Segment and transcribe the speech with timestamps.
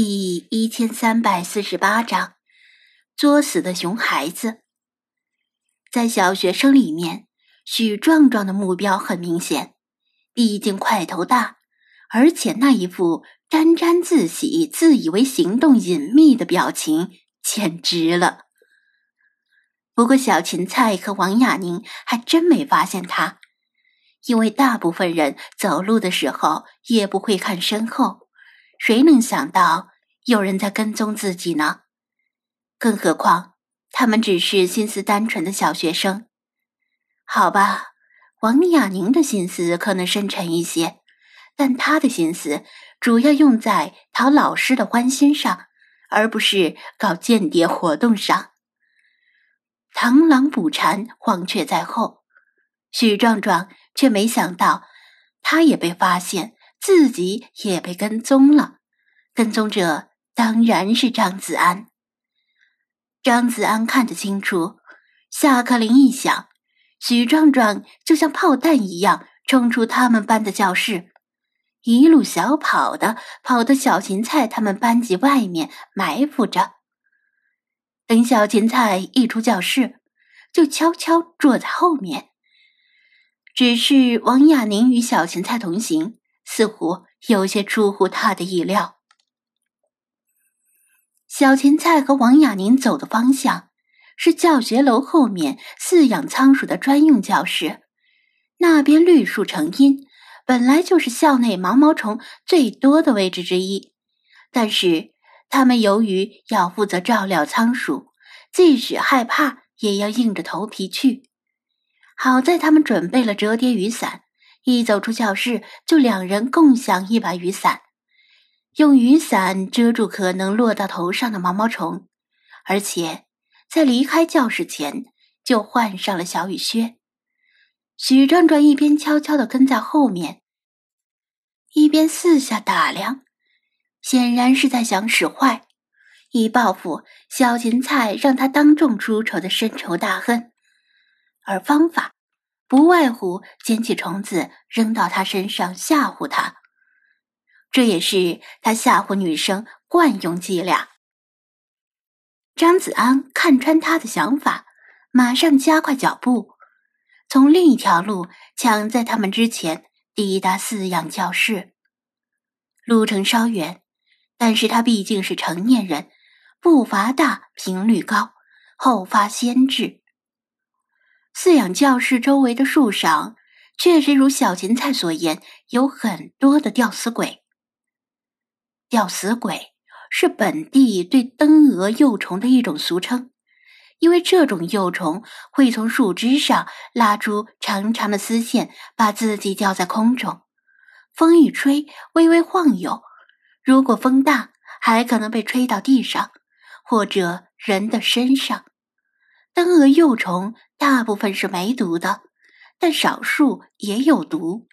[0.00, 2.34] 第一千三百四十八章，
[3.16, 4.60] 作死的熊孩子。
[5.90, 7.26] 在小学生里面，
[7.64, 9.74] 许壮壮的目标很明显，
[10.32, 11.56] 毕竟块头大，
[12.10, 17.10] 而且那一副沾沾自喜、自以为行动隐秘的表情，
[17.42, 18.42] 简直了。
[19.96, 23.40] 不过，小芹菜和王亚宁还真没发现他，
[24.26, 28.27] 因为大部分人走路的时候也不会看身后。
[28.78, 29.88] 谁能想到
[30.24, 31.80] 有人在跟踪自己呢？
[32.78, 33.54] 更何况
[33.90, 36.26] 他们只是心思单纯的小学生。
[37.24, 37.88] 好吧，
[38.40, 41.00] 王亚宁的心思可能深沉一些，
[41.56, 42.64] 但他的心思
[43.00, 45.66] 主要用在讨老师的欢心上，
[46.08, 48.52] 而不是搞间谍活动上。
[49.92, 52.22] 螳螂捕蝉，黄雀在后。
[52.92, 54.84] 许壮壮却没想到，
[55.42, 56.54] 他也被发现。
[56.80, 58.78] 自己也被跟踪了，
[59.34, 61.86] 跟踪者当然是张子安。
[63.22, 64.78] 张子安看得清楚，
[65.30, 66.48] 下课铃一响，
[67.00, 71.10] 许壮壮就像炮弹一样冲出他们班的教室，
[71.82, 76.74] 一路小跑的跑到小芹菜他们班级外面埋伏着。
[78.06, 80.00] 等小芹菜一出教室，
[80.52, 82.30] 就悄悄坐在后面。
[83.54, 86.17] 只是王亚宁与小芹菜同行。
[86.50, 88.96] 似乎有些出乎他的意料。
[91.28, 93.68] 小芹菜和王亚宁走的方向
[94.16, 97.82] 是教学楼后面饲养仓鼠的专用教室，
[98.56, 100.06] 那边绿树成荫，
[100.46, 103.92] 本来就是校内毛毛虫最多的位置之一。
[104.50, 105.12] 但是
[105.50, 108.08] 他们由于要负责照料仓鼠，
[108.50, 111.28] 即使害怕也要硬着头皮去。
[112.16, 114.22] 好在他们准备了折叠雨伞。
[114.70, 117.80] 一走出教室，就两人共享一把雨伞，
[118.76, 122.06] 用雨伞遮住可能落到头上的毛毛虫，
[122.66, 123.24] 而且
[123.70, 125.06] 在离开教室前
[125.42, 126.96] 就换上了小雨靴。
[127.96, 130.42] 许壮壮一边悄悄地跟在后面，
[131.72, 133.22] 一边四下打量，
[134.02, 135.66] 显然是在想使坏，
[136.32, 140.52] 以报复小芹菜让他当众出丑的深仇大恨，
[141.46, 142.12] 而方法。
[142.68, 146.56] 不外乎捡起虫子扔到他身上吓唬他，
[147.72, 150.90] 这也是他吓唬女生惯用伎俩。
[152.54, 154.66] 张子安看穿他的想法，
[155.10, 156.50] 马上加快脚步，
[157.28, 161.74] 从另一条路抢在他们之前抵达饲养教室。
[162.84, 163.82] 路程稍远，
[164.36, 166.10] 但是他毕竟是成年人，
[166.60, 168.32] 步伐大，频率高，
[168.76, 169.97] 后发先至。
[171.40, 173.36] 饲养教室周围的树上，
[173.78, 177.44] 确实如小芹菜所言，有很多的吊死鬼。
[178.88, 179.72] 吊死鬼
[180.10, 183.30] 是本地对灯蛾幼虫的一种俗称，
[184.00, 185.22] 因为这种幼虫
[185.52, 190.42] 会从树枝上拉出长长的丝线，把自己吊在空中，
[191.14, 193.00] 风一吹，微微晃悠。
[193.62, 194.50] 如果风大，
[194.80, 196.32] 还可能被吹到地上，
[196.82, 198.64] 或者人的身上。
[199.58, 202.22] 灯蛾幼虫大部分是没毒的，
[202.78, 204.68] 但少数也有毒。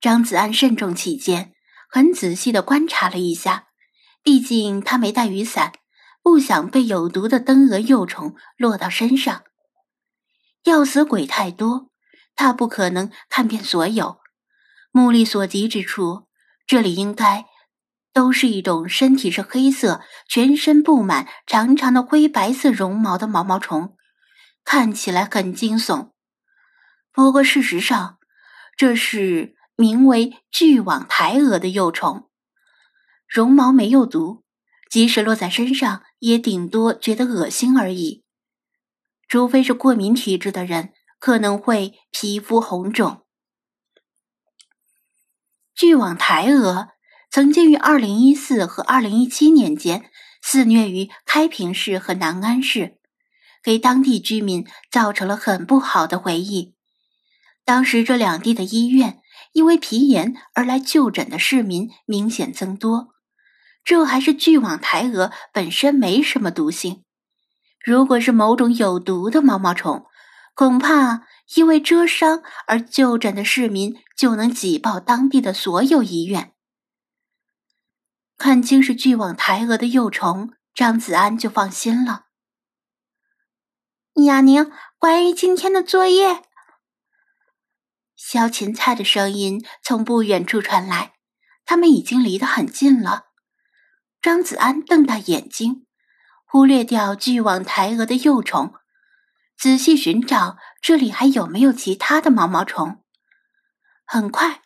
[0.00, 1.52] 张子安慎重起见，
[1.90, 3.66] 很仔细的观察了一下，
[4.22, 5.72] 毕竟他没带雨伞，
[6.22, 9.42] 不想被有毒的灯蛾幼虫落到身上。
[10.62, 11.90] 要死鬼太多，
[12.36, 14.20] 他不可能看遍所有。
[14.92, 16.28] 目力所及之处，
[16.68, 17.46] 这里应该。
[18.14, 23.96] 都是一种身体是黑色、全身布满长长的灰白色绒毛的毛毛虫，
[24.64, 26.12] 看起来很惊悚。
[27.12, 28.18] 不过事实上，
[28.76, 32.30] 这是名为巨网台蛾的幼虫，
[33.26, 34.44] 绒毛没有毒，
[34.88, 38.22] 即使落在身上，也顶多觉得恶心而已。
[39.26, 43.26] 除非是过敏体质的人，可能会皮肤红肿。
[45.74, 46.93] 巨网台蛾。
[47.34, 50.08] 曾经于二零一四和二零一七年间
[50.40, 52.98] 肆虐于开平市和南安市，
[53.60, 56.76] 给当地居民造成了很不好的回忆。
[57.64, 59.18] 当时这两地的医院
[59.52, 63.08] 因为皮炎而来就诊的市民明显增多。
[63.82, 67.02] 这还是巨网台蛾本身没什么毒性，
[67.84, 70.04] 如果是某种有毒的毛毛虫，
[70.54, 71.22] 恐怕
[71.56, 76.52] 因为蛰伤而就诊的市民就能挤爆当地的所有医院。
[78.36, 82.26] 看清是巨网台蛾的幼虫，张子安就放心了。
[84.24, 86.42] 亚宁，关于今天的作业，
[88.16, 91.14] 小芹菜的声音从不远处传来，
[91.64, 93.26] 他们已经离得很近了。
[94.20, 95.86] 张子安瞪大眼睛，
[96.44, 98.74] 忽略掉巨网台蛾的幼虫，
[99.56, 103.02] 仔细寻找这里还有没有其他的毛毛虫。
[104.04, 104.62] 很快，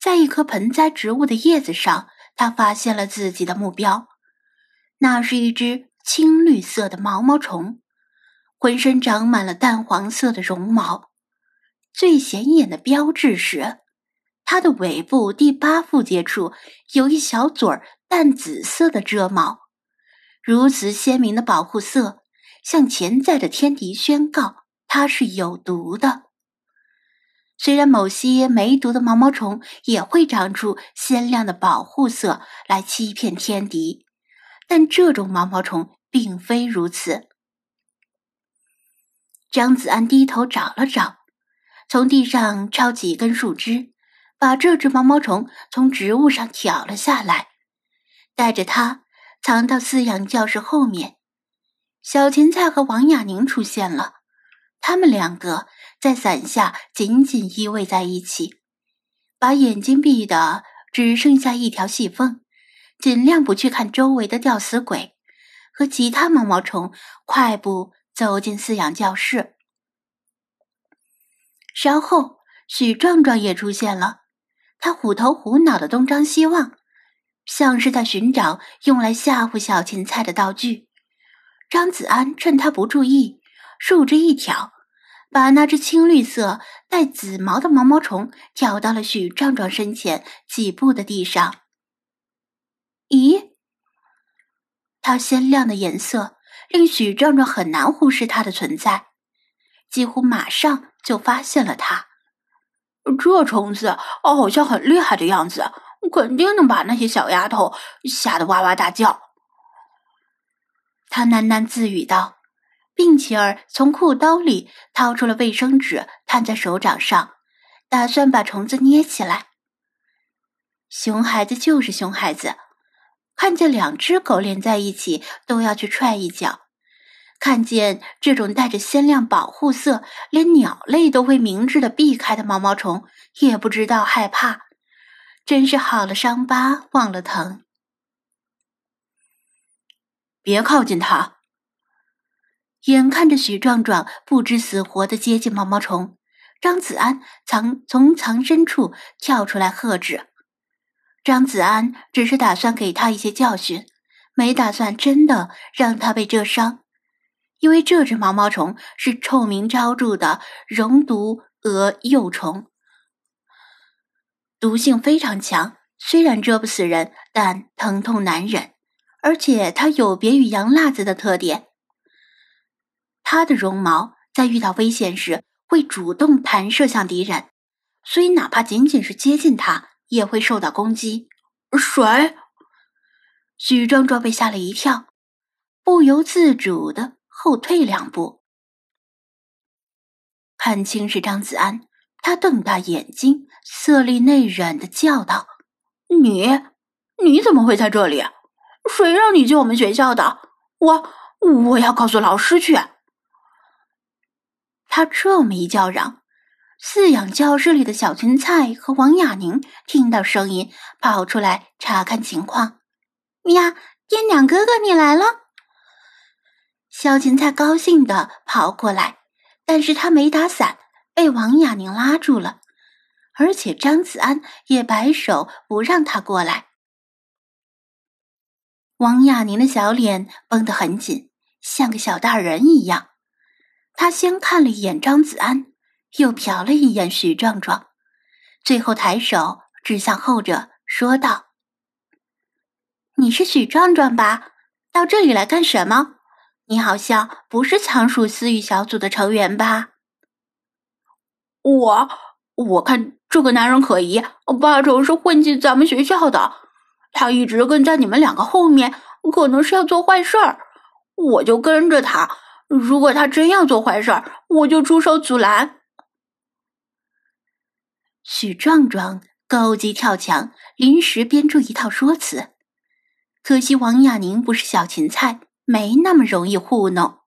[0.00, 2.08] 在一棵盆栽植物的叶子上，
[2.38, 4.06] 他发现了自己的目标。
[4.98, 7.80] 那是一只青绿色的毛毛虫，
[8.56, 11.10] 浑身长满了淡黄色的绒毛。
[11.92, 13.80] 最显眼的标志是，
[14.44, 16.52] 它的尾部第八腹节处
[16.94, 19.58] 有一小撮儿淡紫色的蛰毛。
[20.42, 22.22] 如此鲜明的保护色，
[22.62, 26.27] 向潜在的天敌宣告它是有毒的。
[27.58, 34.06] 虽然某些没毒的毛毛虫也会长出鲜亮的保护色来欺骗天敌。
[34.68, 37.28] 但这种毛毛虫并非如此。
[39.50, 41.16] 张子安低头找了找，
[41.88, 43.94] 从地上抄起一根树枝，
[44.38, 47.48] 把这只毛毛虫从植物上挑了下来，
[48.36, 49.04] 带着它
[49.42, 51.16] 藏到饲养教室后面。
[52.02, 54.16] 小芹菜和王亚宁出现了，
[54.80, 55.66] 他们两个
[56.00, 58.60] 在伞下紧紧依偎在一起，
[59.38, 62.40] 把眼睛闭得只剩下一条细缝。
[62.98, 65.14] 尽量不去看周围的吊死鬼
[65.72, 66.92] 和其他毛毛虫，
[67.24, 69.54] 快步走进饲养教室。
[71.72, 74.22] 稍后，许壮壮也出现了，
[74.80, 76.72] 他虎头虎脑的东张西望，
[77.46, 80.88] 像是在寻找用来吓唬小芹菜的道具。
[81.70, 83.40] 张子安趁他不注意，
[83.78, 84.72] 竖着一挑，
[85.30, 91.56] 把那只青绿色带紫毛的毛毛虫挑到了许壮壮身前几步的地上。
[93.08, 93.52] 咦，
[95.00, 96.36] 它鲜亮的颜色
[96.68, 99.06] 令许壮壮很难忽视它的存在，
[99.90, 102.06] 几乎马上就发现了它。
[103.18, 105.72] 这虫子好像很厉害的样子，
[106.12, 107.74] 肯定能把那些小丫头
[108.04, 109.22] 吓得哇哇大叫。
[111.08, 112.37] 他喃喃自语道，
[112.98, 117.34] 并且从裤兜里掏出了卫生纸，摊在手掌上，
[117.88, 119.46] 打算把虫子捏起来。
[120.88, 122.56] 熊孩子就是熊孩子。
[123.36, 126.62] 看见两只狗连在一起，都要去踹一脚；
[127.38, 133.04] 看见这种带着鲜亮保护色，连鸟类都会明智的避开的毛毛虫，
[133.38, 134.62] 也不知道害怕。
[135.46, 137.62] 真是好了伤疤忘了疼。
[140.42, 141.37] 别靠近它！
[142.84, 146.16] 眼看着许壮壮不知死活的接近毛毛虫，
[146.60, 150.26] 张子安藏从藏身处跳出来喝止。
[151.24, 153.86] 张子安只是打算给他一些教训，
[154.34, 156.80] 没打算真的让他被蛰伤，
[157.58, 162.66] 因为这只毛毛虫是臭名昭著的蝾毒蛾幼虫，
[164.58, 165.76] 毒性非常强。
[166.00, 168.70] 虽然蛰不死人，但疼痛难忍，
[169.20, 171.67] 而且它有别于洋辣子的特点，
[173.30, 177.50] 它的绒毛在遇到危险时会主动弹射向敌人，
[178.02, 179.90] 所以哪怕仅仅是接近它。
[180.08, 181.28] 也会受到攻击。
[181.78, 182.34] 谁？
[183.58, 185.04] 许壮壮被吓了一跳，
[185.84, 188.42] 不由自主的后退两步。
[190.56, 191.82] 看清是张子安，
[192.22, 195.46] 他瞪大眼睛，色厉内荏的叫道
[196.08, 196.48] ：“你，
[197.22, 198.24] 你怎么会在这里？
[198.90, 200.38] 谁让你进我们学校的？
[200.78, 201.10] 我，
[201.68, 202.78] 我要告诉老师去！”
[204.98, 206.22] 他这么一叫嚷。
[206.82, 212.80] 饲养教室里的小芹菜和王雅宁听到声音，跑出来查看情况。
[213.44, 213.76] 呀，
[214.08, 215.24] 爹娘哥哥，你来了！
[216.90, 219.18] 小芹菜高兴的跑过来，
[219.64, 220.78] 但是他没打伞，
[221.14, 222.58] 被王雅宁拉住了，
[223.34, 226.66] 而且张子安也摆手不让他过来。
[228.96, 233.10] 王雅宁的小脸绷得很紧，像个小大人一样。
[234.00, 235.66] 他先看了一眼张子安。
[236.18, 237.88] 又瞟了一眼许壮壮，
[238.64, 241.48] 最后抬手指向后者，说道
[243.16, 244.52] ：“你是许壮壮吧？
[244.90, 246.14] 到这里来干什么？
[246.66, 249.88] 你好像不是仓鼠私语小组的成员吧？”
[251.60, 252.08] 我
[252.54, 254.24] 我看这个男人可疑，
[254.60, 256.54] 八成是混进咱们学校的。
[257.12, 258.94] 他一直跟在你们两个后面，
[259.32, 260.60] 可能是要做坏事儿。
[261.16, 262.38] 我就跟着他，
[262.68, 265.80] 如果他真要做坏事儿，我就出手阻拦。
[268.22, 272.50] 许壮壮高级跳墙，临时编出一套说辞。
[273.42, 277.17] 可惜王亚宁不是小芹菜，没那么容易糊弄。